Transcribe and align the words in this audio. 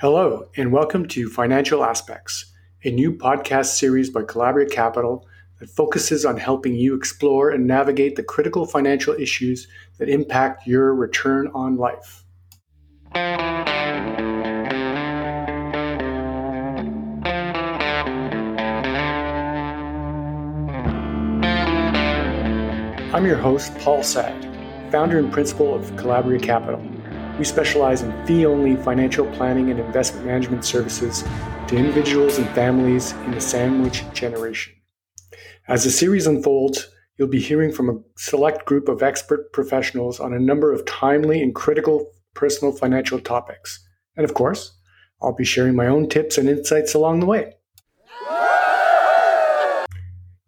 Hello, 0.00 0.48
and 0.56 0.72
welcome 0.72 1.06
to 1.06 1.30
Financial 1.30 1.84
Aspects, 1.84 2.46
a 2.82 2.90
new 2.90 3.12
podcast 3.12 3.76
series 3.76 4.10
by 4.10 4.22
Collabria 4.22 4.68
Capital 4.68 5.24
that 5.60 5.70
focuses 5.70 6.24
on 6.24 6.36
helping 6.36 6.74
you 6.74 6.96
explore 6.96 7.50
and 7.50 7.64
navigate 7.64 8.16
the 8.16 8.24
critical 8.24 8.66
financial 8.66 9.14
issues 9.14 9.68
that 9.98 10.08
impact 10.08 10.66
your 10.66 10.92
return 10.96 11.48
on 11.54 11.76
life. 11.76 12.24
I'm 23.14 23.24
your 23.24 23.36
host, 23.36 23.78
Paul 23.78 24.02
Sad, 24.02 24.42
founder 24.90 25.20
and 25.20 25.32
principal 25.32 25.72
of 25.72 25.84
Collabria 25.92 26.42
Capital. 26.42 26.84
We 27.38 27.44
specialize 27.44 28.02
in 28.02 28.26
fee 28.26 28.46
only 28.46 28.76
financial 28.76 29.26
planning 29.32 29.70
and 29.70 29.80
investment 29.80 30.24
management 30.24 30.64
services 30.64 31.24
to 31.66 31.76
individuals 31.76 32.38
and 32.38 32.48
families 32.50 33.10
in 33.12 33.32
the 33.32 33.40
sandwich 33.40 34.04
generation. 34.12 34.72
As 35.66 35.82
the 35.82 35.90
series 35.90 36.28
unfolds, 36.28 36.88
you'll 37.16 37.26
be 37.26 37.40
hearing 37.40 37.72
from 37.72 37.90
a 37.90 37.98
select 38.16 38.66
group 38.66 38.88
of 38.88 39.02
expert 39.02 39.52
professionals 39.52 40.20
on 40.20 40.32
a 40.32 40.38
number 40.38 40.72
of 40.72 40.86
timely 40.86 41.42
and 41.42 41.56
critical 41.56 42.12
personal 42.34 42.72
financial 42.72 43.18
topics. 43.18 43.84
And 44.16 44.24
of 44.24 44.34
course, 44.34 44.76
I'll 45.20 45.34
be 45.34 45.44
sharing 45.44 45.74
my 45.74 45.88
own 45.88 46.08
tips 46.08 46.38
and 46.38 46.48
insights 46.48 46.94
along 46.94 47.18
the 47.18 47.26
way. 47.26 47.54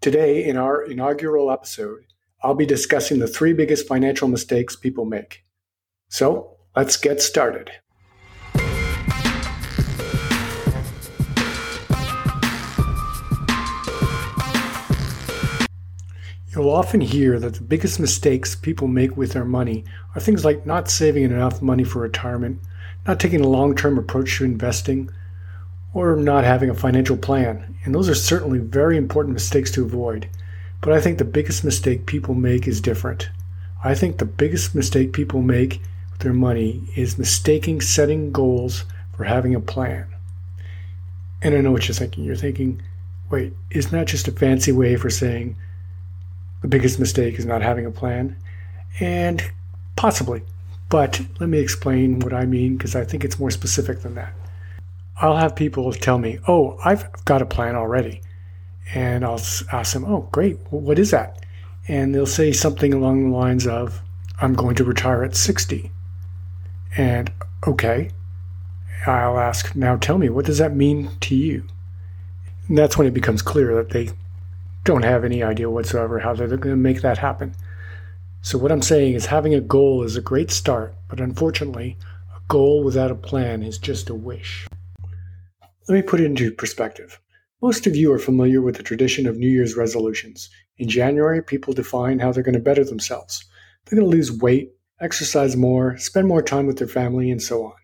Today, 0.01 0.45
in 0.45 0.57
our 0.57 0.85
inaugural 0.85 1.51
episode, 1.51 2.05
I'll 2.45 2.55
be 2.55 2.67
discussing 2.67 3.19
the 3.19 3.27
three 3.27 3.55
biggest 3.55 3.89
financial 3.89 4.29
mistakes 4.29 4.77
people 4.77 5.05
make. 5.05 5.43
So, 6.11 6.56
let's 6.77 6.99
get 6.99 7.23
started. 7.23 7.71
You'll 16.53 16.71
often 16.71 17.01
hear 17.01 17.39
that 17.39 17.55
the 17.55 17.63
biggest 17.63 17.99
mistakes 17.99 18.55
people 18.55 18.89
make 18.89 19.17
with 19.17 19.33
their 19.33 19.45
money 19.45 19.85
are 20.15 20.21
things 20.21 20.45
like 20.45 20.67
not 20.67 20.91
saving 20.91 21.25
enough 21.25 21.61
money 21.63 21.85
for 21.85 22.01
retirement, 22.01 22.61
not 23.07 23.21
taking 23.21 23.41
a 23.41 23.49
long 23.49 23.75
term 23.75 23.99
approach 23.99 24.37
to 24.39 24.45
investing, 24.45 25.11
or 25.95 26.15
not 26.15 26.45
having 26.45 26.69
a 26.69 26.75
financial 26.75 27.17
plan. 27.17 27.75
And 27.85 27.95
those 27.95 28.09
are 28.09 28.15
certainly 28.15 28.59
very 28.59 28.99
important 28.99 29.33
mistakes 29.35 29.71
to 29.73 29.85
avoid. 29.85 30.29
But 30.83 30.93
I 30.93 31.01
think 31.01 31.17
the 31.17 31.25
biggest 31.25 31.65
mistake 31.65 32.05
people 32.05 32.35
make 32.35 32.69
is 32.69 32.83
different. 32.83 33.31
I 33.83 33.95
think 33.95 34.19
the 34.19 34.27
biggest 34.27 34.75
mistake 34.75 35.13
people 35.13 35.41
make 35.41 35.81
their 36.19 36.33
money 36.33 36.83
is 36.95 37.19
mistaking 37.19 37.81
setting 37.81 38.33
goals 38.33 38.85
for 39.17 39.25
having 39.25 39.55
a 39.55 39.61
plan. 39.61 40.07
And 41.43 41.55
I 41.55 41.61
know 41.61 41.73
what 41.73 41.87
you're 41.87 41.95
thinking. 41.95 42.25
You're 42.25 42.37
thinking, 42.37 42.83
wait, 43.31 43.53
isn't 43.71 43.93
that 43.93 44.07
just 44.07 44.29
a 44.29 44.33
fancy 44.33 44.73
way 44.73 44.97
for 44.97 45.11
saying, 45.11 45.57
the 46.63 46.69
biggest 46.69 46.99
mistake 46.99 47.39
is 47.39 47.47
not 47.47 47.63
having 47.63 47.87
a 47.87 47.91
plan. 47.91 48.37
And 49.01 49.43
possibly. 49.97 50.43
But 50.89 51.21
let 51.41 51.49
me 51.49 51.59
explain 51.59 52.21
what 52.21 52.33
I 52.33 52.47
mean 52.47 52.77
because 52.77 52.95
I 52.95 53.05
think 53.05 53.25
it's 53.25 53.39
more 53.39 53.51
specific 53.51 54.03
than 54.03 54.15
that. 54.15 54.33
I'll 55.21 55.37
have 55.37 55.57
people 55.57 55.93
tell 55.93 56.19
me, 56.19 56.39
oh, 56.47 56.79
I've 56.85 57.07
got 57.25 57.43
a 57.43 57.47
plan 57.47 57.75
already. 57.75 58.21
And 58.95 59.25
I'll 59.25 59.41
ask 59.73 59.93
them, 59.93 60.05
oh, 60.05 60.29
great. 60.31 60.59
What 60.71 60.99
is 60.99 61.11
that? 61.11 61.45
And 61.89 62.15
they'll 62.15 62.27
say 62.27 62.53
something 62.53 62.93
along 62.93 63.31
the 63.31 63.37
lines 63.37 63.67
of, 63.67 64.01
I'm 64.41 64.55
going 64.55 64.77
to 64.77 64.85
retire 64.85 65.25
at 65.25 65.35
60. 65.35 65.91
And 66.97 67.33
okay. 67.67 68.11
I'll 69.07 69.39
ask, 69.39 69.75
now 69.77 69.97
tell 69.97 70.19
me, 70.19 70.29
what 70.29 70.47
does 70.47 70.59
that 70.59 70.75
mean 70.75 71.11
to 71.21 71.35
you? 71.35 71.65
And 72.69 72.77
that's 72.77 72.99
when 72.99 73.07
it 73.07 73.15
becomes 73.15 73.43
clear 73.43 73.75
that 73.77 73.91
they 73.91 74.11
don't 74.85 75.05
have 75.05 75.25
any 75.25 75.43
idea 75.43 75.71
whatsoever 75.71 76.19
how 76.19 76.35
they're 76.35 76.49
going 76.49 76.61
to 76.61 76.77
make 76.77 77.03
that 77.03 77.19
happen. 77.19 77.55
So, 78.43 78.59
what 78.59 78.71
I'm 78.71 78.83
saying 78.83 79.15
is 79.15 79.27
having 79.27 79.55
a 79.55 79.61
goal 79.61 80.05
is 80.05 80.17
a 80.17 80.21
great 80.21 80.51
start, 80.51 80.95
but 81.09 81.21
unfortunately, 81.21 81.97
a 82.35 82.41
goal 82.49 82.85
without 82.85 83.11
a 83.11 83.17
plan 83.17 83.63
is 83.63 83.79
just 83.79 84.09
a 84.09 84.15
wish. 84.15 84.69
Let 85.89 85.95
me 85.95 86.03
put 86.03 86.21
it 86.21 86.27
into 86.27 86.53
perspective. 86.53 87.21
Most 87.63 87.87
of 87.87 87.97
you 87.97 88.13
are 88.13 88.19
familiar 88.19 88.61
with 88.61 88.77
the 88.77 88.83
tradition 88.83 89.27
of 89.27 89.37
New 89.37 89.49
Year's 89.49 89.77
resolutions. 89.77 90.51
In 90.79 90.89
January, 90.89 91.43
people 91.43 91.75
define 91.75 92.19
how 92.19 92.31
they're 92.31 92.43
going 92.43 92.55
to 92.55 92.61
better 92.61 92.85
themselves. 92.85 93.45
They're 93.85 93.99
going 93.99 94.11
to 94.11 94.17
lose 94.17 94.31
weight, 94.31 94.73
exercise 95.01 95.57
more, 95.57 95.97
spend 95.99 96.27
more 96.29 96.43
time 96.43 96.67
with 96.67 96.79
their 96.79 96.89
family, 96.89 97.31
and 97.31 97.43
so 97.43 97.65
on. 97.65 97.75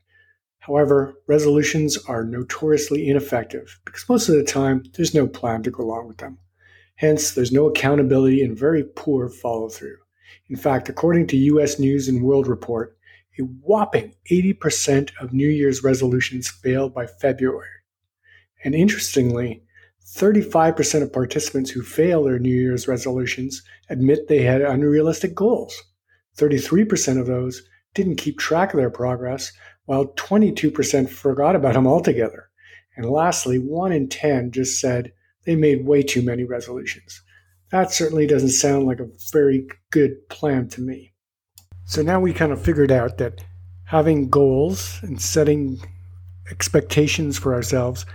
However, 0.61 1.15
resolutions 1.27 1.99
are 2.07 2.25
notoriously 2.25 3.09
ineffective 3.09 3.81
because 3.85 4.09
most 4.09 4.29
of 4.29 4.37
the 4.37 4.45
time 4.45 4.85
there's 4.95 5.15
no 5.15 5.27
plan 5.27 5.63
to 5.65 5.71
go 5.71 5.83
along 5.83 6.07
with 6.07 6.19
them. 6.19 6.39
Hence, 6.97 7.33
there's 7.33 7.51
no 7.51 7.67
accountability 7.69 8.43
and 8.43 8.57
very 8.57 8.85
poor 8.85 9.29
follow 9.29 9.69
through. 9.69 9.97
In 10.49 10.57
fact, 10.57 10.89
according 10.89 11.27
to 11.29 11.37
US 11.37 11.79
News 11.79 12.09
and 12.09 12.23
World 12.23 12.47
Report, 12.47 12.97
a 13.39 13.43
whopping 13.43 14.15
80% 14.31 15.11
of 15.21 15.33
New 15.33 15.49
Year's 15.49 15.83
resolutions 15.83 16.49
fail 16.49 16.89
by 16.89 17.07
February. 17.07 17.67
And 18.63 18.75
interestingly, 18.75 19.65
35% 20.15 21.03
of 21.03 21.13
participants 21.13 21.71
who 21.71 21.83
fail 21.83 22.25
their 22.25 22.39
New 22.39 22.55
Year's 22.55 22.87
resolutions 22.87 23.63
admit 23.89 24.29
they 24.29 24.43
had 24.43 24.61
unrealistic 24.61 25.35
goals. 25.35 25.83
33% 26.37 27.21
of 27.21 27.27
those 27.27 27.63
didn't 27.95 28.17
keep 28.17 28.39
track 28.39 28.73
of 28.73 28.79
their 28.79 28.91
progress, 28.91 29.53
while 29.85 30.07
22% 30.15 31.09
forgot 31.09 31.57
about 31.57 31.75
them 31.75 31.87
altogether. 31.87 32.49
And 32.97 33.07
lastly, 33.07 33.59
1 33.59 33.93
in 33.93 34.09
10 34.09 34.51
just 34.51 34.81
said, 34.81 35.13
they 35.45 35.57
made 35.57 35.87
way 35.87 36.03
too 36.03 36.23
many 36.23 36.45
resolutions. 36.45 37.23
That 37.71 37.91
certainly 37.91 38.27
doesn't 38.27 38.51
sound 38.51 38.87
like 38.87 39.01
a 39.01 39.09
very 39.33 39.67
good 39.91 40.29
plan 40.29 40.69
to 40.69 40.81
me. 40.81 41.13
So 41.85 42.03
now 42.03 42.21
we 42.21 42.33
kind 42.33 42.53
of 42.53 42.63
figured 42.63 42.93
out 42.93 43.19
that 43.19 43.45
having 43.85 44.29
goals 44.29 45.01
and 45.03 45.21
setting 45.21 45.81
expectations 46.51 47.39
for 47.39 47.55
ourselves 47.55 48.07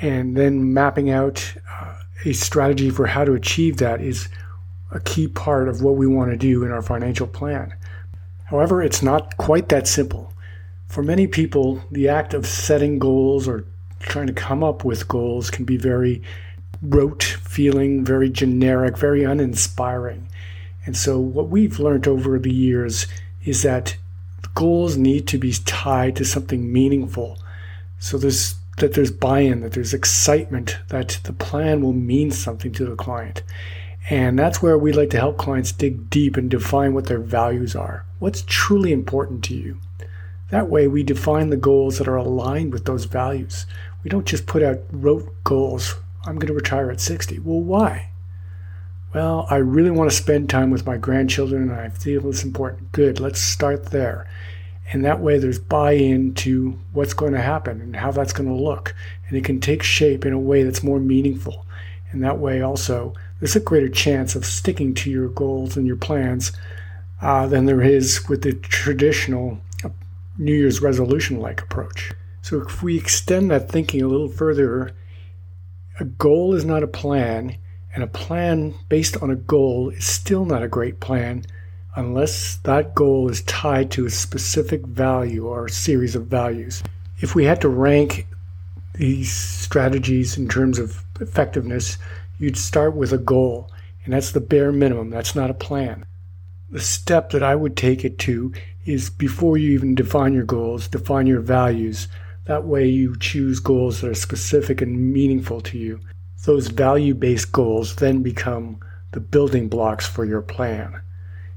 and 0.00 0.36
then 0.36 0.72
mapping 0.72 1.10
out 1.10 1.54
uh, 1.70 1.94
a 2.24 2.32
strategy 2.32 2.90
for 2.90 3.06
how 3.06 3.24
to 3.24 3.32
achieve 3.32 3.76
that 3.78 4.00
is 4.00 4.28
a 4.94 5.00
key 5.00 5.28
part 5.28 5.68
of 5.68 5.82
what 5.82 5.96
we 5.96 6.06
want 6.06 6.30
to 6.30 6.36
do 6.36 6.64
in 6.64 6.70
our 6.70 6.80
financial 6.80 7.26
plan. 7.26 7.74
However, 8.44 8.82
it's 8.82 9.02
not 9.02 9.36
quite 9.36 9.68
that 9.68 9.86
simple. 9.86 10.32
For 10.88 11.02
many 11.02 11.26
people, 11.26 11.82
the 11.90 12.08
act 12.08 12.32
of 12.32 12.46
setting 12.46 12.98
goals 12.98 13.46
or 13.48 13.64
trying 13.98 14.28
to 14.28 14.32
come 14.32 14.62
up 14.62 14.84
with 14.84 15.08
goals 15.08 15.50
can 15.50 15.64
be 15.64 15.76
very 15.76 16.22
rote 16.80 17.24
feeling, 17.24 18.04
very 18.04 18.30
generic, 18.30 18.96
very 18.96 19.24
uninspiring. 19.24 20.28
And 20.86 20.96
so, 20.96 21.18
what 21.18 21.48
we've 21.48 21.80
learned 21.80 22.06
over 22.06 22.38
the 22.38 22.52
years 22.52 23.06
is 23.44 23.62
that 23.62 23.96
goals 24.54 24.96
need 24.96 25.26
to 25.28 25.38
be 25.38 25.52
tied 25.64 26.16
to 26.16 26.24
something 26.24 26.72
meaningful. 26.72 27.38
So 27.98 28.18
there's 28.18 28.54
that 28.78 28.94
there's 28.94 29.12
buy-in, 29.12 29.60
that 29.60 29.72
there's 29.72 29.94
excitement, 29.94 30.78
that 30.88 31.20
the 31.22 31.32
plan 31.32 31.80
will 31.80 31.92
mean 31.92 32.32
something 32.32 32.72
to 32.72 32.84
the 32.84 32.96
client. 32.96 33.42
And 34.10 34.38
that's 34.38 34.62
where 34.62 34.76
we 34.76 34.92
like 34.92 35.10
to 35.10 35.18
help 35.18 35.38
clients 35.38 35.72
dig 35.72 36.10
deep 36.10 36.36
and 36.36 36.50
define 36.50 36.92
what 36.92 37.06
their 37.06 37.18
values 37.18 37.74
are. 37.74 38.04
What's 38.18 38.44
truly 38.46 38.92
important 38.92 39.42
to 39.44 39.54
you? 39.54 39.78
That 40.50 40.68
way, 40.68 40.86
we 40.86 41.02
define 41.02 41.48
the 41.48 41.56
goals 41.56 41.98
that 41.98 42.08
are 42.08 42.16
aligned 42.16 42.72
with 42.72 42.84
those 42.84 43.06
values. 43.06 43.66
We 44.02 44.10
don't 44.10 44.26
just 44.26 44.46
put 44.46 44.62
out 44.62 44.80
rote 44.92 45.32
goals 45.42 45.96
I'm 46.26 46.36
going 46.36 46.46
to 46.46 46.54
retire 46.54 46.90
at 46.90 47.00
60. 47.00 47.38
Well, 47.40 47.60
why? 47.60 48.08
Well, 49.12 49.46
I 49.50 49.56
really 49.56 49.90
want 49.90 50.10
to 50.10 50.16
spend 50.16 50.48
time 50.48 50.70
with 50.70 50.86
my 50.86 50.96
grandchildren 50.96 51.70
and 51.70 51.72
I 51.72 51.90
feel 51.90 52.28
it's 52.28 52.42
important. 52.42 52.92
Good, 52.92 53.20
let's 53.20 53.40
start 53.40 53.86
there. 53.86 54.28
And 54.92 55.04
that 55.04 55.20
way 55.20 55.38
there's 55.38 55.58
buy 55.58 55.92
in 55.92 56.34
to 56.34 56.78
what's 56.92 57.14
going 57.14 57.32
to 57.32 57.40
happen 57.40 57.80
and 57.80 57.96
how 57.96 58.10
that's 58.10 58.32
going 58.32 58.48
to 58.48 58.54
look. 58.54 58.94
And 59.28 59.36
it 59.36 59.44
can 59.44 59.60
take 59.60 59.82
shape 59.82 60.24
in 60.24 60.32
a 60.32 60.38
way 60.38 60.62
that's 60.62 60.82
more 60.82 60.98
meaningful. 60.98 61.66
And 62.10 62.24
that 62.24 62.38
way 62.38 62.62
also, 62.62 63.14
there's 63.38 63.56
a 63.56 63.60
greater 63.60 63.88
chance 63.88 64.34
of 64.34 64.44
sticking 64.44 64.94
to 64.94 65.10
your 65.10 65.28
goals 65.28 65.76
and 65.76 65.86
your 65.86 65.96
plans 65.96 66.52
uh, 67.20 67.46
than 67.46 67.66
there 67.66 67.82
is 67.82 68.28
with 68.28 68.42
the 68.42 68.52
traditional 68.52 69.58
uh, 69.84 69.88
New 70.38 70.54
Year's 70.54 70.80
resolution 70.80 71.40
like 71.40 71.62
approach. 71.62 72.12
So 72.42 72.62
if 72.62 72.82
we 72.82 72.96
extend 72.96 73.50
that 73.50 73.70
thinking 73.70 74.02
a 74.02 74.08
little 74.08 74.28
further 74.28 74.94
a 76.00 76.04
goal 76.04 76.54
is 76.54 76.64
not 76.64 76.82
a 76.82 76.88
plan, 76.88 77.56
and 77.94 78.02
a 78.02 78.08
plan 78.08 78.74
based 78.88 79.16
on 79.22 79.30
a 79.30 79.36
goal 79.36 79.90
is 79.90 80.04
still 80.04 80.44
not 80.44 80.62
a 80.62 80.68
great 80.68 80.98
plan 80.98 81.44
unless 81.96 82.56
that 82.64 82.94
goal 82.94 83.28
is 83.28 83.42
tied 83.42 83.90
to 83.92 84.04
a 84.04 84.10
specific 84.10 84.84
value 84.84 85.46
or 85.46 85.66
a 85.66 85.70
series 85.70 86.16
of 86.16 86.26
values. 86.26 86.82
If 87.20 87.36
we 87.36 87.44
had 87.44 87.60
to 87.60 87.68
rank 87.68 88.26
these 88.94 89.32
strategies 89.32 90.36
in 90.36 90.48
terms 90.48 90.80
of 90.80 91.04
effectiveness, 91.20 91.96
you'd 92.38 92.56
start 92.56 92.94
with 92.94 93.12
a 93.12 93.18
goal, 93.18 93.70
and 94.04 94.12
that's 94.12 94.32
the 94.32 94.40
bare 94.40 94.72
minimum. 94.72 95.10
That's 95.10 95.34
not 95.34 95.50
a 95.50 95.54
plan. 95.54 96.06
The 96.70 96.80
step 96.80 97.30
that 97.30 97.42
I 97.42 97.54
would 97.54 97.76
take 97.76 98.04
it 98.04 98.18
to 98.20 98.52
is 98.84 99.10
before 99.10 99.56
you 99.56 99.70
even 99.70 99.94
define 99.94 100.34
your 100.34 100.44
goals, 100.44 100.88
define 100.88 101.26
your 101.26 101.40
values, 101.40 102.08
That 102.46 102.66
way, 102.66 102.86
you 102.86 103.16
choose 103.16 103.58
goals 103.58 104.00
that 104.00 104.10
are 104.10 104.14
specific 104.14 104.82
and 104.82 105.12
meaningful 105.12 105.62
to 105.62 105.78
you. 105.78 106.00
Those 106.44 106.66
value 106.68 107.14
based 107.14 107.52
goals 107.52 107.96
then 107.96 108.22
become 108.22 108.80
the 109.12 109.20
building 109.20 109.68
blocks 109.68 110.06
for 110.06 110.26
your 110.26 110.42
plan. 110.42 111.00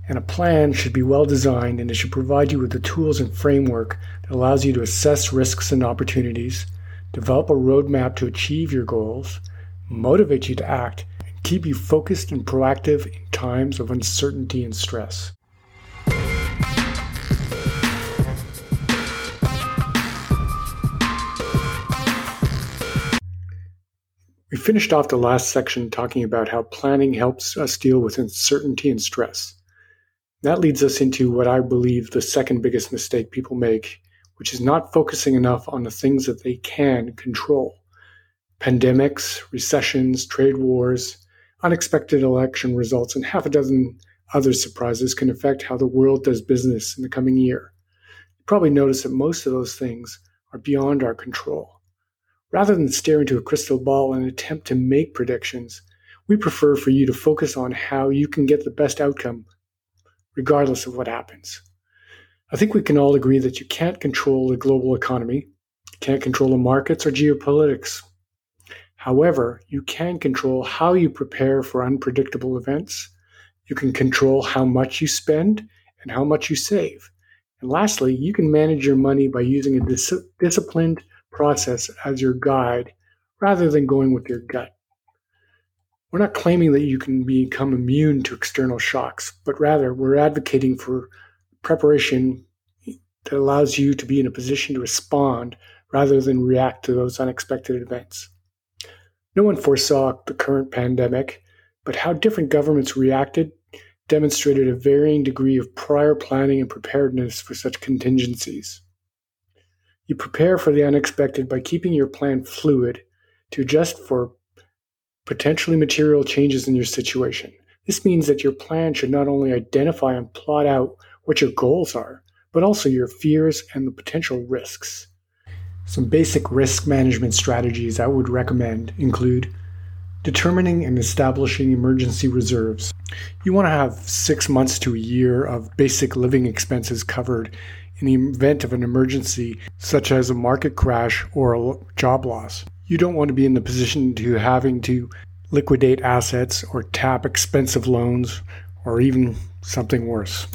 And 0.07 0.18
a 0.18 0.21
plan 0.21 0.71
should 0.71 0.94
be 0.94 1.03
well 1.03 1.25
designed 1.25 1.81
and 1.81 1.91
it 1.91 1.95
should 1.95 2.13
provide 2.13 2.53
you 2.53 2.59
with 2.59 2.71
the 2.71 2.80
tools 2.80 3.19
and 3.19 3.33
framework 3.33 4.00
that 4.21 4.31
allows 4.31 4.63
you 4.63 4.71
to 4.73 4.81
assess 4.81 5.33
risks 5.33 5.73
and 5.73 5.83
opportunities, 5.83 6.65
develop 7.12 7.50
a 7.50 7.53
roadmap 7.53 8.15
to 8.18 8.27
achieve 8.27 8.71
your 8.71 8.85
goals, 8.85 9.41
motivate 9.89 10.50
you 10.50 10.56
to 10.56 10.69
act, 10.69 11.06
and 11.25 11.44
keep 11.44 11.66
you 11.66 11.74
focused 11.74 12.31
and 12.31 12.45
proactive 12.45 13.06
in 13.06 13.25
times 13.31 13.80
of 13.80 13.92
uncertainty 13.92 14.63
and 14.63 14.75
stress. 14.75 15.31
We 24.50 24.57
finished 24.57 24.94
off 24.94 25.10
the 25.10 25.18
last 25.18 25.50
section 25.50 25.90
talking 25.90 26.24
about 26.24 26.48
how 26.48 26.63
planning 26.63 27.13
helps 27.13 27.57
us 27.57 27.78
deal 27.78 28.00
with 28.00 28.18
uncertainty 28.18 28.90
and 28.90 29.01
stress. 29.01 29.54
That 30.44 30.60
leads 30.60 30.81
us 30.83 31.01
into 31.01 31.30
what 31.31 31.48
I 31.48 31.60
believe 31.60 32.12
the 32.12 32.22
second 32.22 32.62
biggest 32.62 32.94
mistake 32.94 33.31
people 33.31 33.57
make, 33.57 34.00
which 34.38 34.54
is 34.54 34.62
not 34.62 34.94
focusing 34.94 35.36
enough 35.36 35.68
on 35.68 35.83
the 35.83 35.92
things 35.92 36.28
that 36.28 36.44
they 36.44 36.56
can 36.56 37.13
control. 37.13 37.75
Pandemics, 38.59 39.42
recessions, 39.51 40.25
trade 40.25 40.57
wars, 40.57 41.18
unexpected 41.62 42.24
election 42.24 42.75
results, 42.75 43.15
and 43.15 43.25
half 43.25 43.45
a 43.45 43.50
dozen 43.50 43.98
other 44.33 44.54
surprises 44.54 45.13
can 45.13 45.30
affect 45.30 45.63
how 45.63 45.77
the 45.77 45.88
world 45.88 46.24
does 46.24 46.42
business 46.42 46.98
in 46.98 47.04
the 47.04 47.09
coming 47.09 47.38
year. 47.38 47.71
You 48.38 48.44
probably 48.45 48.69
notice 48.69 49.04
that 49.04 49.12
most 49.12 49.45
of 49.45 49.54
those 49.54 49.75
things 49.75 50.19
are 50.54 50.59
beyond 50.59 51.04
our 51.04 51.13
control. 51.13 51.81
Rather 52.51 52.75
than 52.75 52.89
stare 52.89 53.21
into 53.21 53.38
a 53.38 53.42
crystal 53.42 53.80
ball 53.80 54.13
and 54.13 54.25
attempt 54.25 54.68
to 54.68 54.75
make 54.75 55.13
predictions, 55.13 55.81
we 56.27 56.36
prefer 56.36 56.75
for 56.75 56.89
you 56.89 57.06
to 57.06 57.13
focus 57.13 57.56
on 57.57 57.71
how 57.71 58.09
you 58.09 58.27
can 58.27 58.45
get 58.45 58.63
the 58.63 58.71
best 58.71 59.00
outcome 59.00 59.45
regardless 60.36 60.86
of 60.86 60.95
what 60.95 61.07
happens. 61.07 61.62
I 62.51 62.56
think 62.56 62.74
we 62.74 62.81
can 62.81 62.98
all 62.98 63.15
agree 63.15 63.39
that 63.39 63.59
you 63.59 63.65
can't 63.65 64.00
control 64.00 64.48
the 64.48 64.56
global 64.56 64.95
economy, 64.95 65.48
can't 66.00 66.21
control 66.21 66.51
the 66.51 66.57
markets 66.57 67.06
or 67.06 67.12
geopolitics. 67.12 68.01
However, 69.07 69.62
you 69.69 69.83
can 69.83 70.19
control 70.19 70.65
how 70.65 70.94
you 70.94 71.09
prepare 71.09 71.63
for 71.63 71.81
unpredictable 71.81 72.57
events. 72.57 73.09
You 73.68 73.74
can 73.74 73.94
control 73.94 74.42
how 74.42 74.65
much 74.65 75.00
you 75.00 75.07
spend 75.07 75.65
and 76.01 76.12
how 76.12 76.25
much 76.25 76.50
you 76.50 76.57
save. 76.57 77.09
And 77.62 77.69
lastly, 77.69 78.13
you 78.13 78.33
can 78.33 78.51
manage 78.51 78.86
your 78.86 78.98
money 78.98 79.30
by 79.30 79.39
using 79.39 79.77
a 79.77 79.86
dis- 79.86 80.12
disciplined 80.39 81.01
process 81.31 81.89
as 82.04 82.21
your 82.21 82.33
guide 82.33 82.92
rather 83.39 83.71
than 83.71 83.86
going 83.86 84.13
with 84.13 84.27
your 84.27 84.39
gut. 84.39 84.75
We're 86.12 86.19
not 86.19 86.33
claiming 86.33 86.74
that 86.74 86.83
you 86.83 87.00
can 87.00 87.24
become 87.24 87.74
immune 87.74 88.24
to 88.24 88.36
external 88.36 88.77
shocks, 88.77 89.31
but 89.45 89.57
rather 89.57 89.94
we're 89.94 90.18
advocating 90.18 90.77
for 90.77 91.07
preparation 91.62 92.44
that 92.86 93.38
allows 93.38 93.77
you 93.77 93.94
to 93.94 94.06
be 94.06 94.19
in 94.19 94.27
a 94.27 94.31
position 94.31 94.75
to 94.75 94.81
respond 94.81 95.56
rather 95.94 96.19
than 96.19 96.44
react 96.44 96.83
to 96.83 96.94
those 96.94 97.21
unexpected 97.21 97.81
events. 97.81 98.27
No 99.38 99.44
one 99.44 99.56
foresaw 99.56 100.18
the 100.25 100.34
current 100.34 100.72
pandemic, 100.72 101.44
but 101.86 101.95
how 101.95 102.12
different 102.12 102.50
governments 102.50 102.98
reacted 102.98 103.51
demonstrated 104.07 104.68
a 104.68 104.75
varying 104.75 105.22
degree 105.22 105.57
of 105.57 105.75
prior 105.75 106.16
planning 106.16 106.60
and 106.60 106.68
preparedness 106.68 107.39
for 107.39 107.54
such 107.54 107.80
contingencies. 107.80 108.81
You 110.07 110.16
prepare 110.16 110.57
for 110.57 110.74
the 110.74 110.84
unexpected 110.84 111.48
by 111.48 111.60
keeping 111.60 111.94
your 111.94 112.07
plan 112.07 112.45
fluid 112.45 113.04
to 113.51 113.62
adjust 113.62 114.00
for 114.00 114.31
potentially 115.25 115.78
material 115.78 116.24
changes 116.24 116.68
in 116.68 116.75
your 116.75 116.86
situation. 116.86 117.54
This 117.86 118.04
means 118.04 118.25
that 118.25 118.44
your 118.44 118.54
plan 118.54 118.95
should 118.95 119.12
not 119.12 119.28
only 119.28 119.54
identify 119.54 120.16
and 120.16 120.33
plot 120.33 120.66
out 120.66 120.95
what 121.25 121.42
your 121.42 121.51
goals 121.51 121.94
are, 121.94 122.24
but 122.54 122.63
also 122.63 122.90
your 122.90 123.07
fears 123.07 123.62
and 123.75 123.86
the 123.86 123.92
potential 123.92 124.44
risks. 124.48 125.06
Some 125.88 126.10
basic 126.10 126.51
risk 126.51 126.86
management 126.86 127.34
strategies 127.34 127.98
I 127.98 128.07
would 128.07 128.28
recommend 128.28 128.94
include 128.98 129.50
determining 130.22 130.84
and 130.84 131.00
establishing 131.00 131.72
emergency 131.72 132.28
reserves. 132.28 132.94
You 133.45 133.54
want 133.54 133.68
to 133.68 133.72
have 133.72 133.94
six 133.94 134.50
months 134.50 134.80
to 134.80 134.94
a 134.94 135.00
year 135.00 135.45
of 135.45 135.75
basic 135.78 136.18
living 136.18 136.45
expenses 136.45 137.06
covered 137.06 137.56
in 138.00 138.07
the 138.07 138.16
event 138.16 138.66
of 138.66 138.74
an 138.74 138.84
emergency, 138.84 139.57
such 139.78 140.12
as 140.12 140.30
a 140.30 140.34
market 140.34 140.75
crash 140.75 141.25
or 141.31 141.54
a 141.54 141.78
job 141.95 142.25
loss. 142.25 142.66
You 142.88 142.98
don't 142.98 143.16
want 143.16 143.30
to 143.30 143.33
be 143.33 143.45
in 143.45 143.54
the 143.54 143.62
position 143.62 144.13
to 144.16 144.33
having 144.33 144.81
to 144.81 145.10
liquidate 145.51 146.01
assets 146.01 146.66
or 146.66 146.83
tap 146.83 147.25
expensive 147.25 147.88
loans 147.88 148.42
or 148.83 149.00
even 149.00 149.38
something 149.62 150.06
worse. 150.06 150.48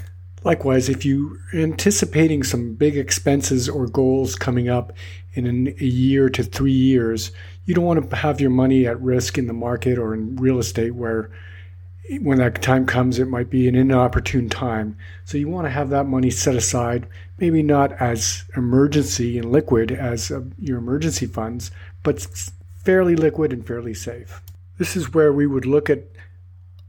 Likewise, 0.44 0.88
if 0.88 1.04
you're 1.04 1.38
anticipating 1.54 2.42
some 2.42 2.74
big 2.74 2.96
expenses 2.96 3.68
or 3.68 3.86
goals 3.86 4.34
coming 4.34 4.68
up 4.68 4.92
in 5.34 5.68
a 5.68 5.84
year 5.84 6.28
to 6.28 6.42
three 6.42 6.72
years, 6.72 7.30
you 7.64 7.74
don't 7.74 7.84
want 7.84 8.10
to 8.10 8.16
have 8.16 8.40
your 8.40 8.50
money 8.50 8.86
at 8.86 9.00
risk 9.00 9.38
in 9.38 9.46
the 9.46 9.52
market 9.52 9.98
or 9.98 10.14
in 10.14 10.36
real 10.36 10.58
estate 10.58 10.94
where 10.94 11.30
when 12.20 12.38
that 12.38 12.60
time 12.60 12.84
comes, 12.84 13.18
it 13.18 13.28
might 13.28 13.48
be 13.48 13.68
an 13.68 13.76
inopportune 13.76 14.48
time. 14.48 14.96
So 15.24 15.38
you 15.38 15.48
want 15.48 15.66
to 15.66 15.70
have 15.70 15.90
that 15.90 16.06
money 16.06 16.30
set 16.30 16.56
aside, 16.56 17.06
maybe 17.38 17.62
not 17.62 17.92
as 17.92 18.44
emergency 18.56 19.38
and 19.38 19.50
liquid 19.50 19.92
as 19.92 20.30
uh, 20.30 20.42
your 20.58 20.78
emergency 20.78 21.26
funds, 21.26 21.70
but 22.02 22.26
fairly 22.76 23.14
liquid 23.14 23.52
and 23.52 23.66
fairly 23.66 23.94
safe. 23.94 24.42
This 24.78 24.96
is 24.96 25.14
where 25.14 25.32
we 25.32 25.46
would 25.46 25.64
look 25.64 25.88
at 25.88 26.02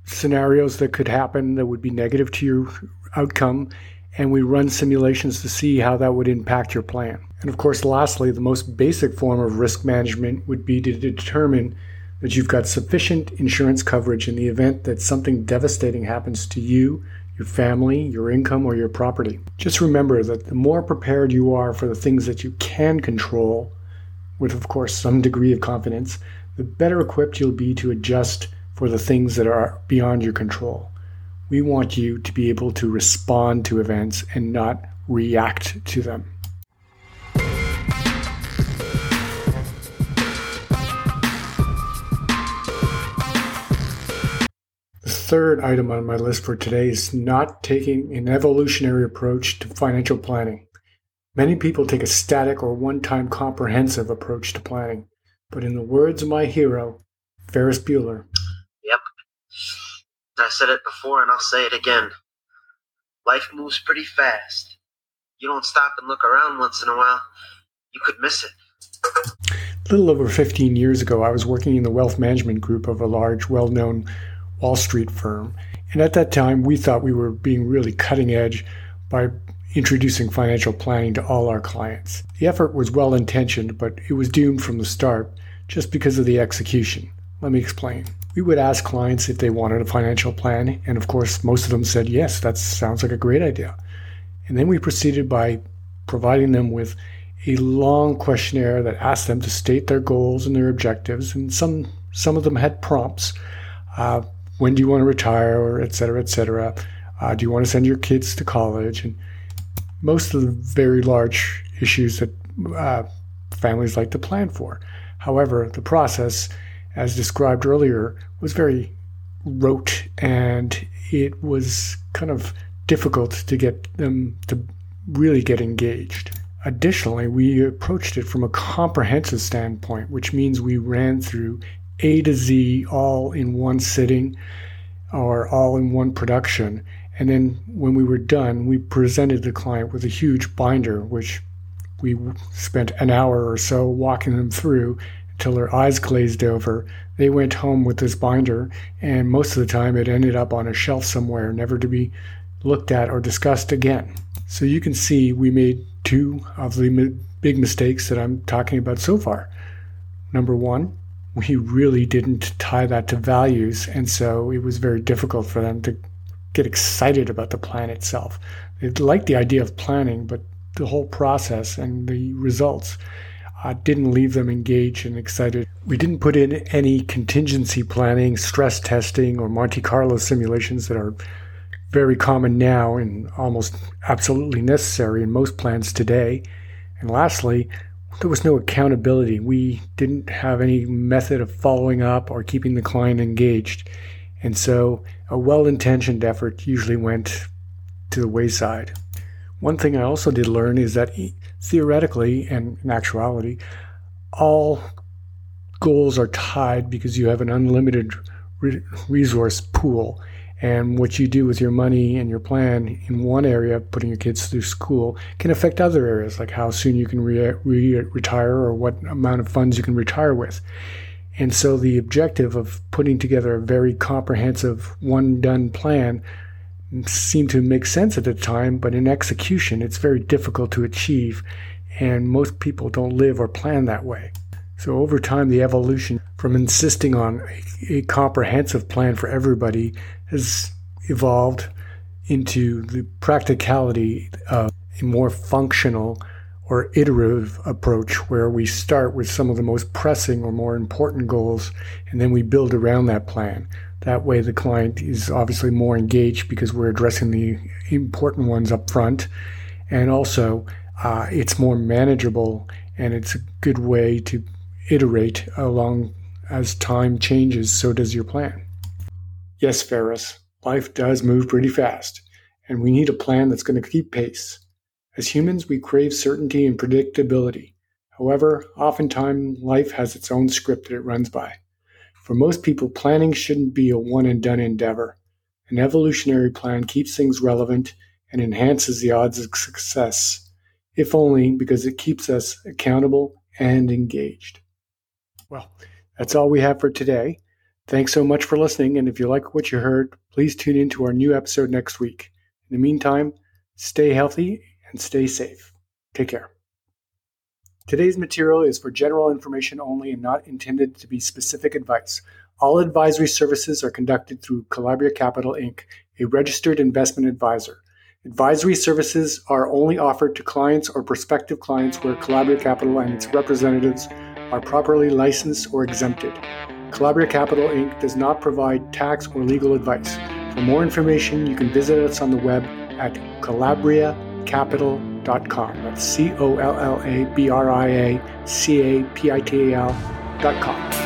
scenarios 0.05 0.77
that 0.77 0.91
could 0.91 1.07
happen 1.07 1.55
that 1.55 1.67
would 1.67 1.81
be 1.81 1.89
negative 1.89 2.31
to 2.31 2.45
your 2.45 2.67
outcome, 3.15 3.69
and 4.17 4.31
we 4.31 4.41
run 4.41 4.69
simulations 4.69 5.41
to 5.41 5.49
see 5.49 5.79
how 5.79 5.97
that 5.97 6.13
would 6.13 6.27
impact 6.27 6.73
your 6.73 6.83
plan. 6.83 7.19
And 7.41 7.49
of 7.49 7.57
course, 7.57 7.83
lastly, 7.83 8.31
the 8.31 8.41
most 8.41 8.77
basic 8.77 9.17
form 9.17 9.39
of 9.39 9.59
risk 9.59 9.83
management 9.83 10.47
would 10.47 10.65
be 10.65 10.79
to 10.81 10.93
determine 10.93 11.75
that 12.21 12.35
you've 12.37 12.47
got 12.47 12.67
sufficient 12.67 13.31
insurance 13.33 13.83
coverage 13.83 14.29
in 14.29 14.37
the 14.37 14.47
event 14.47 14.85
that 14.85 15.01
something 15.01 15.43
devastating 15.43 16.05
happens 16.05 16.47
to 16.47 16.61
you, 16.61 17.03
your 17.37 17.45
family, 17.45 18.01
your 18.01 18.31
income, 18.31 18.65
or 18.65 18.75
your 18.75 18.87
property. 18.87 19.39
Just 19.57 19.81
remember 19.81 20.23
that 20.23 20.45
the 20.45 20.55
more 20.55 20.81
prepared 20.81 21.33
you 21.33 21.53
are 21.53 21.73
for 21.73 21.87
the 21.87 21.95
things 21.95 22.25
that 22.27 22.43
you 22.43 22.51
can 22.59 23.01
control, 23.01 23.73
with 24.39 24.53
of 24.53 24.69
course 24.69 24.95
some 24.95 25.21
degree 25.21 25.51
of 25.51 25.59
confidence, 25.59 26.19
the 26.55 26.63
better 26.63 27.01
equipped 27.01 27.39
you'll 27.39 27.51
be 27.51 27.73
to 27.73 27.91
adjust 27.91 28.47
for 28.73 28.87
the 28.87 28.99
things 28.99 29.35
that 29.35 29.47
are 29.47 29.79
beyond 29.87 30.23
your 30.23 30.33
control. 30.33 30.89
We 31.49 31.61
want 31.61 31.97
you 31.97 32.19
to 32.19 32.31
be 32.31 32.49
able 32.49 32.71
to 32.73 32.89
respond 32.89 33.65
to 33.65 33.79
events 33.79 34.23
and 34.33 34.51
not 34.51 34.83
react 35.07 35.85
to 35.85 36.01
them. 36.01 36.33
third 45.33 45.61
item 45.61 45.89
on 45.89 46.05
my 46.05 46.15
list 46.15 46.43
for 46.43 46.55
today 46.55 46.89
is 46.89 47.11
not 47.11 47.63
taking 47.63 48.15
an 48.15 48.29
evolutionary 48.29 49.03
approach 49.03 49.57
to 49.57 49.67
financial 49.67 50.15
planning. 50.15 50.67
Many 51.33 51.55
people 51.55 51.87
take 51.87 52.03
a 52.03 52.05
static 52.05 52.61
or 52.61 52.75
one 52.75 53.01
time 53.01 53.27
comprehensive 53.29 54.11
approach 54.11 54.53
to 54.53 54.59
planning, 54.59 55.07
but 55.49 55.63
in 55.63 55.73
the 55.73 55.81
words 55.81 56.21
of 56.21 56.29
my 56.29 56.45
hero, 56.45 57.01
Ferris 57.51 57.79
Bueller. 57.79 58.25
I 60.37 60.49
said 60.49 60.69
it 60.69 60.81
before 60.83 61.21
and 61.21 61.31
I'll 61.31 61.39
say 61.39 61.65
it 61.65 61.73
again. 61.73 62.11
Life 63.25 63.49
moves 63.53 63.79
pretty 63.79 64.03
fast. 64.03 64.77
You 65.39 65.47
don't 65.47 65.65
stop 65.65 65.93
and 65.99 66.07
look 66.07 66.23
around 66.23 66.59
once 66.59 66.81
in 66.81 66.89
a 66.89 66.95
while, 66.97 67.21
you 67.93 68.01
could 68.03 68.15
miss 68.19 68.43
it. 68.43 68.51
A 69.89 69.91
little 69.91 70.09
over 70.09 70.29
15 70.29 70.75
years 70.75 71.01
ago, 71.01 71.23
I 71.23 71.29
was 71.29 71.45
working 71.45 71.75
in 71.75 71.83
the 71.83 71.91
wealth 71.91 72.17
management 72.17 72.61
group 72.61 72.87
of 72.87 73.01
a 73.01 73.05
large, 73.05 73.49
well 73.49 73.67
known 73.67 74.09
Wall 74.61 74.75
Street 74.75 75.11
firm. 75.11 75.53
And 75.91 76.01
at 76.01 76.13
that 76.13 76.31
time, 76.31 76.63
we 76.63 76.77
thought 76.77 77.03
we 77.03 77.13
were 77.13 77.31
being 77.31 77.67
really 77.67 77.91
cutting 77.91 78.33
edge 78.33 78.65
by 79.09 79.29
introducing 79.75 80.29
financial 80.29 80.73
planning 80.73 81.13
to 81.15 81.25
all 81.25 81.49
our 81.49 81.59
clients. 81.59 82.23
The 82.39 82.47
effort 82.47 82.73
was 82.73 82.91
well 82.91 83.13
intentioned, 83.13 83.77
but 83.77 83.99
it 84.07 84.13
was 84.13 84.29
doomed 84.29 84.63
from 84.63 84.77
the 84.77 84.85
start 84.85 85.31
just 85.67 85.91
because 85.91 86.17
of 86.17 86.25
the 86.25 86.39
execution. 86.39 87.11
Let 87.41 87.51
me 87.51 87.59
explain. 87.59 88.05
We 88.35 88.41
would 88.41 88.57
ask 88.57 88.83
clients 88.83 89.29
if 89.29 89.37
they 89.37 89.49
wanted 89.49 89.81
a 89.81 89.85
financial 89.85 90.33
plan, 90.33 90.81
and 90.87 90.97
of 90.97 91.07
course, 91.07 91.43
most 91.43 91.65
of 91.65 91.71
them 91.71 91.83
said 91.83 92.09
yes, 92.09 92.39
that 92.39 92.57
sounds 92.57 93.03
like 93.03 93.11
a 93.11 93.17
great 93.17 93.41
idea. 93.41 93.75
And 94.47 94.57
then 94.57 94.67
we 94.67 94.79
proceeded 94.79 95.29
by 95.29 95.59
providing 96.07 96.51
them 96.51 96.71
with 96.71 96.95
a 97.45 97.55
long 97.57 98.17
questionnaire 98.17 98.81
that 98.83 98.95
asked 98.95 99.27
them 99.27 99.41
to 99.41 99.49
state 99.49 99.87
their 99.87 99.99
goals 99.99 100.47
and 100.47 100.55
their 100.55 100.69
objectives, 100.69 101.35
and 101.35 101.53
some 101.53 101.87
some 102.11 102.37
of 102.37 102.43
them 102.43 102.55
had 102.55 102.81
prompts. 102.81 103.33
Uh, 103.97 104.21
when 104.59 104.75
do 104.75 104.81
you 104.81 104.87
want 104.87 105.01
to 105.01 105.05
retire, 105.05 105.59
or 105.59 105.81
et 105.81 105.93
cetera, 105.93 106.19
et 106.19 106.29
cetera. 106.29 106.75
Uh, 107.19 107.35
do 107.35 107.43
you 107.43 107.51
want 107.51 107.65
to 107.65 107.71
send 107.71 107.85
your 107.85 107.97
kids 107.97 108.35
to 108.35 108.43
college? 108.45 109.03
And 109.03 109.17
most 110.01 110.33
of 110.33 110.41
the 110.41 110.51
very 110.51 111.01
large 111.01 111.63
issues 111.81 112.19
that 112.19 112.29
uh, 112.75 113.03
families 113.51 113.97
like 113.97 114.11
to 114.11 114.19
plan 114.19 114.49
for. 114.49 114.79
However, 115.17 115.69
the 115.73 115.81
process, 115.81 116.49
as 116.95 117.15
described 117.15 117.65
earlier, 117.65 118.15
was 118.39 118.53
very 118.53 118.91
rote 119.45 120.07
and 120.17 120.87
it 121.11 121.43
was 121.43 121.97
kind 122.13 122.31
of 122.31 122.53
difficult 122.87 123.31
to 123.31 123.57
get 123.57 123.91
them 123.97 124.37
to 124.47 124.65
really 125.11 125.41
get 125.41 125.61
engaged. 125.61 126.31
Additionally, 126.65 127.27
we 127.27 127.65
approached 127.65 128.17
it 128.17 128.23
from 128.23 128.43
a 128.43 128.49
comprehensive 128.49 129.41
standpoint, 129.41 130.09
which 130.09 130.31
means 130.31 130.61
we 130.61 130.77
ran 130.77 131.21
through 131.21 131.59
A 131.99 132.21
to 132.21 132.33
Z 132.33 132.85
all 132.85 133.31
in 133.33 133.53
one 133.53 133.79
sitting 133.79 134.37
or 135.11 135.47
all 135.49 135.75
in 135.77 135.91
one 135.91 136.13
production. 136.13 136.83
And 137.19 137.29
then 137.29 137.59
when 137.67 137.95
we 137.95 138.03
were 138.03 138.17
done, 138.17 138.65
we 138.65 138.77
presented 138.77 139.43
the 139.43 139.51
client 139.51 139.91
with 139.93 140.03
a 140.03 140.09
huge 140.09 140.55
binder, 140.55 141.01
which 141.01 141.43
we 142.01 142.17
spent 142.51 142.91
an 142.99 143.09
hour 143.09 143.49
or 143.49 143.57
so 143.57 143.87
walking 143.87 144.35
them 144.35 144.49
through 144.49 144.97
until 145.43 145.57
their 145.57 145.75
eyes 145.75 145.99
glazed 145.99 146.41
over. 146.41 146.85
They 147.17 147.29
went 147.29 147.53
home 147.53 147.83
with 147.83 147.97
this 147.97 148.15
binder, 148.15 148.69
and 149.01 149.29
most 149.29 149.57
of 149.57 149.59
the 149.59 149.71
time 149.71 149.97
it 149.97 150.07
ended 150.07 150.37
up 150.37 150.53
on 150.53 150.69
a 150.69 150.73
shelf 150.73 151.03
somewhere, 151.03 151.51
never 151.51 151.77
to 151.77 151.87
be 151.89 152.13
looked 152.63 152.91
at 152.91 153.09
or 153.09 153.19
discussed 153.19 153.73
again. 153.73 154.15
So 154.47 154.63
you 154.63 154.79
can 154.79 154.93
see 154.93 155.33
we 155.33 155.51
made 155.51 155.85
two 156.05 156.45
of 156.55 156.75
the 156.75 157.13
big 157.41 157.57
mistakes 157.57 158.07
that 158.07 158.17
I'm 158.17 158.39
talking 158.43 158.79
about 158.79 158.99
so 158.99 159.17
far. 159.17 159.49
Number 160.31 160.55
one, 160.55 160.97
we 161.35 161.57
really 161.57 162.05
didn't 162.05 162.57
tie 162.57 162.85
that 162.85 163.09
to 163.09 163.17
values, 163.17 163.85
and 163.89 164.09
so 164.09 164.49
it 164.49 164.59
was 164.59 164.77
very 164.77 165.01
difficult 165.01 165.45
for 165.45 165.61
them 165.61 165.81
to 165.81 165.97
get 166.53 166.65
excited 166.65 167.29
about 167.29 167.49
the 167.49 167.57
plan 167.57 167.89
itself. 167.89 168.39
They 168.79 168.87
liked 168.91 169.25
the 169.25 169.35
idea 169.35 169.61
of 169.61 169.75
planning, 169.75 170.25
but 170.25 170.39
the 170.77 170.85
whole 170.85 171.07
process 171.07 171.77
and 171.77 172.07
the 172.07 172.31
results 172.31 172.97
uh, 173.63 173.73
didn't 173.83 174.11
leave 174.11 174.33
them 174.33 174.49
engaged 174.49 175.05
and 175.05 175.17
excited. 175.17 175.67
We 175.85 175.97
didn't 175.97 176.19
put 176.19 176.35
in 176.35 176.53
any 176.69 177.01
contingency 177.01 177.83
planning, 177.83 178.35
stress 178.35 178.79
testing, 178.79 179.39
or 179.39 179.47
Monte 179.47 179.81
Carlo 179.81 180.17
simulations 180.17 180.87
that 180.87 180.97
are 180.97 181.15
very 181.91 182.15
common 182.15 182.57
now 182.57 182.97
and 182.97 183.29
almost 183.37 183.75
absolutely 184.07 184.61
necessary 184.61 185.23
in 185.23 185.31
most 185.31 185.57
plans 185.57 185.93
today. 185.93 186.43
And 186.99 187.09
lastly, 187.09 187.69
there 188.19 188.29
was 188.29 188.43
no 188.43 188.57
accountability. 188.57 189.39
We 189.39 189.81
didn't 189.95 190.29
have 190.29 190.59
any 190.59 190.85
method 190.85 191.39
of 191.39 191.53
following 191.53 192.01
up 192.01 192.31
or 192.31 192.43
keeping 192.43 192.73
the 192.73 192.81
client 192.81 193.21
engaged. 193.21 193.89
And 194.41 194.57
so 194.57 195.03
a 195.29 195.37
well 195.37 195.65
intentioned 195.65 196.23
effort 196.23 196.67
usually 196.67 196.97
went 196.97 197.47
to 198.09 198.19
the 198.19 198.27
wayside. 198.27 198.91
One 199.63 199.77
thing 199.77 199.95
I 199.95 200.01
also 200.01 200.29
did 200.29 200.47
learn 200.47 200.77
is 200.77 200.93
that 200.95 201.13
theoretically 201.61 202.45
and 202.49 202.77
in 202.83 202.91
actuality, 202.91 203.59
all 204.33 204.83
goals 205.79 206.19
are 206.19 206.27
tied 206.27 206.89
because 206.89 207.17
you 207.17 207.29
have 207.29 207.39
an 207.39 207.49
unlimited 207.49 208.11
resource 209.07 209.61
pool 209.61 210.21
and 210.61 210.99
what 210.99 211.17
you 211.17 211.29
do 211.29 211.45
with 211.45 211.61
your 211.61 211.71
money 211.71 212.17
and 212.17 212.29
your 212.29 212.41
plan 212.41 212.99
in 213.07 213.23
one 213.23 213.45
area, 213.45 213.79
putting 213.79 214.09
your 214.09 214.17
kids 214.17 214.47
through 214.47 214.63
school, 214.63 215.17
can 215.39 215.49
affect 215.49 215.79
other 215.79 216.07
areas, 216.07 216.39
like 216.39 216.51
how 216.51 216.69
soon 216.69 216.97
you 216.97 217.05
can 217.05 217.21
re- 217.21 217.55
re- 217.63 218.01
retire 218.01 218.55
or 218.55 218.73
what 218.73 219.01
amount 219.05 219.39
of 219.39 219.47
funds 219.47 219.77
you 219.77 219.83
can 219.83 219.95
retire 219.95 220.33
with. 220.33 220.59
And 221.39 221.53
so 221.55 221.77
the 221.77 221.97
objective 221.97 222.57
of 222.57 222.81
putting 222.91 223.17
together 223.17 223.55
a 223.55 223.61
very 223.61 223.93
comprehensive, 223.93 224.93
one 224.99 225.39
done 225.39 225.69
plan 225.69 226.21
seemed 227.05 227.49
to 227.51 227.61
make 227.61 227.85
sense 227.85 228.17
at 228.17 228.23
the 228.23 228.33
time, 228.33 228.77
but 228.77 228.93
in 228.93 229.07
execution, 229.07 229.81
it's 229.81 229.97
very 229.97 230.19
difficult 230.19 230.71
to 230.71 230.83
achieve. 230.83 231.43
And 231.99 232.29
most 232.29 232.59
people 232.59 232.89
don't 232.89 233.17
live 233.17 233.39
or 233.39 233.47
plan 233.47 233.85
that 233.85 234.03
way. 234.03 234.31
So 234.77 234.97
over 234.97 235.19
time, 235.19 235.49
the 235.49 235.61
evolution 235.61 236.21
from 236.37 236.55
insisting 236.55 237.15
on 237.15 237.41
a, 237.89 237.97
a 237.97 238.01
comprehensive 238.01 238.89
plan 238.89 239.15
for 239.15 239.29
everybody 239.29 239.93
has 240.25 240.71
evolved 241.09 241.67
into 242.27 242.81
the 242.83 243.03
practicality 243.19 244.29
of 244.49 244.71
a 245.01 245.05
more 245.05 245.29
functional 245.29 246.21
or 246.65 246.91
iterative 246.95 247.59
approach 247.65 248.29
where 248.29 248.49
we 248.49 248.65
start 248.65 249.13
with 249.13 249.29
some 249.29 249.49
of 249.49 249.57
the 249.57 249.63
most 249.63 249.91
pressing 249.93 250.43
or 250.43 250.51
more 250.51 250.75
important 250.75 251.27
goals 251.27 251.71
and 252.09 252.21
then 252.21 252.31
we 252.31 252.41
build 252.41 252.73
around 252.73 253.05
that 253.05 253.27
plan. 253.27 253.67
That 254.03 254.25
way, 254.25 254.41
the 254.41 254.51
client 254.51 255.01
is 255.01 255.29
obviously 255.29 255.69
more 255.69 255.97
engaged 255.97 256.49
because 256.49 256.73
we're 256.73 256.89
addressing 256.89 257.31
the 257.31 257.57
important 257.89 258.47
ones 258.47 258.71
up 258.71 258.91
front. 258.91 259.29
And 259.89 260.09
also, 260.09 260.65
uh, 261.01 261.27
it's 261.31 261.57
more 261.57 261.77
manageable 261.77 262.69
and 262.97 263.13
it's 263.13 263.33
a 263.33 263.39
good 263.61 263.79
way 263.79 264.19
to 264.19 264.43
iterate 264.89 265.47
along 265.55 266.13
as 266.49 266.75
time 266.75 267.17
changes, 267.17 267.71
so 267.71 267.93
does 267.93 268.13
your 268.13 268.25
plan. 268.25 268.61
Yes, 269.59 269.81
Ferris, 269.81 270.39
life 270.65 270.93
does 270.93 271.23
move 271.23 271.47
pretty 271.47 271.69
fast, 271.69 272.21
and 272.67 272.81
we 272.81 272.91
need 272.91 273.09
a 273.09 273.13
plan 273.13 273.49
that's 273.49 273.63
going 273.63 273.81
to 273.81 273.89
keep 273.89 274.11
pace. 274.11 274.59
As 275.15 275.29
humans, 275.29 275.69
we 275.69 275.79
crave 275.79 276.13
certainty 276.13 276.65
and 276.65 276.77
predictability. 276.77 277.73
However, 278.09 278.65
oftentimes 278.75 279.59
life 279.61 279.91
has 279.91 280.15
its 280.15 280.31
own 280.31 280.49
script 280.49 280.89
that 280.89 280.95
it 280.95 281.05
runs 281.05 281.29
by. 281.29 281.53
For 282.23 282.33
most 282.33 282.63
people, 282.63 282.89
planning 282.89 283.33
shouldn't 283.33 283.73
be 283.73 283.89
a 283.89 283.97
one 283.97 284.25
and 284.25 284.41
done 284.41 284.61
endeavor. 284.61 285.17
An 285.69 285.77
evolutionary 285.77 286.51
plan 286.51 286.85
keeps 286.85 287.15
things 287.17 287.41
relevant 287.41 287.95
and 288.31 288.41
enhances 288.41 289.01
the 289.01 289.11
odds 289.11 289.39
of 289.39 289.49
success, 289.53 290.49
if 290.95 291.13
only 291.13 291.51
because 291.51 291.85
it 291.85 291.97
keeps 291.97 292.29
us 292.29 292.57
accountable 292.65 293.43
and 293.59 293.91
engaged. 293.91 294.61
Well, 295.49 295.69
that's 296.17 296.33
all 296.33 296.49
we 296.49 296.61
have 296.61 296.79
for 296.79 296.89
today. 296.89 297.39
Thanks 297.87 298.13
so 298.13 298.23
much 298.23 298.45
for 298.45 298.57
listening, 298.57 298.97
and 298.97 299.09
if 299.09 299.19
you 299.19 299.27
like 299.27 299.53
what 299.53 299.73
you 299.73 299.79
heard, 299.79 300.15
please 300.31 300.55
tune 300.55 300.77
in 300.77 300.89
to 300.91 301.03
our 301.03 301.13
new 301.13 301.35
episode 301.35 301.69
next 301.69 301.99
week. 301.99 302.31
In 302.69 302.77
the 302.77 302.81
meantime, 302.81 303.33
stay 303.75 304.13
healthy 304.13 304.63
and 304.89 304.99
stay 304.99 305.27
safe. 305.27 305.73
Take 306.13 306.29
care. 306.29 306.52
Today's 307.85 308.17
material 308.17 308.63
is 308.63 308.79
for 308.79 308.91
general 308.91 309.29
information 309.29 309.81
only 309.81 310.11
and 310.13 310.21
not 310.21 310.47
intended 310.47 310.95
to 310.95 311.05
be 311.05 311.19
specific 311.19 311.75
advice. 311.75 312.21
All 312.61 312.79
advisory 312.79 313.27
services 313.27 313.83
are 313.83 313.91
conducted 313.91 314.41
through 314.41 314.63
Collabria 314.69 315.13
Capital 315.13 315.57
Inc., 315.59 315.81
a 316.17 316.23
registered 316.25 316.79
investment 316.79 317.27
advisor. 317.27 317.79
Advisory 318.25 318.73
services 318.73 319.43
are 319.49 319.69
only 319.69 319.97
offered 319.97 320.33
to 320.37 320.43
clients 320.43 320.87
or 320.87 321.03
prospective 321.03 321.59
clients 321.59 322.01
where 322.01 322.15
Collabria 322.15 322.57
Capital 322.57 322.99
and 322.99 323.13
its 323.13 323.27
representatives 323.27 324.07
are 324.53 324.61
properly 324.61 325.09
licensed 325.09 325.73
or 325.73 325.83
exempted. 325.83 326.33
Collabria 326.91 327.29
Capital 327.29 327.67
Inc. 327.67 327.99
does 327.99 328.15
not 328.15 328.39
provide 328.39 328.93
tax 328.93 329.27
or 329.27 329.43
legal 329.43 329.73
advice. 329.73 330.15
For 330.53 330.61
more 330.61 330.83
information, 330.83 331.45
you 331.47 331.57
can 331.57 331.69
visit 331.73 331.99
us 331.99 332.21
on 332.21 332.31
the 332.31 332.37
web 332.37 332.63
at 332.97 333.13
collabriacapital.com. 335.23 335.83
That's 335.83 336.03
C 336.03 336.31
O 336.33 336.57
L 336.57 336.79
L 336.79 337.01
A 337.03 337.25
B 337.35 337.49
R 337.49 337.69
I 337.69 337.87
A 337.87 338.21
C 338.45 338.81
A 338.81 339.03
P 339.15 339.31
I 339.31 339.39
T 339.41 339.73
A 339.73 339.79
L.com. 339.79 341.02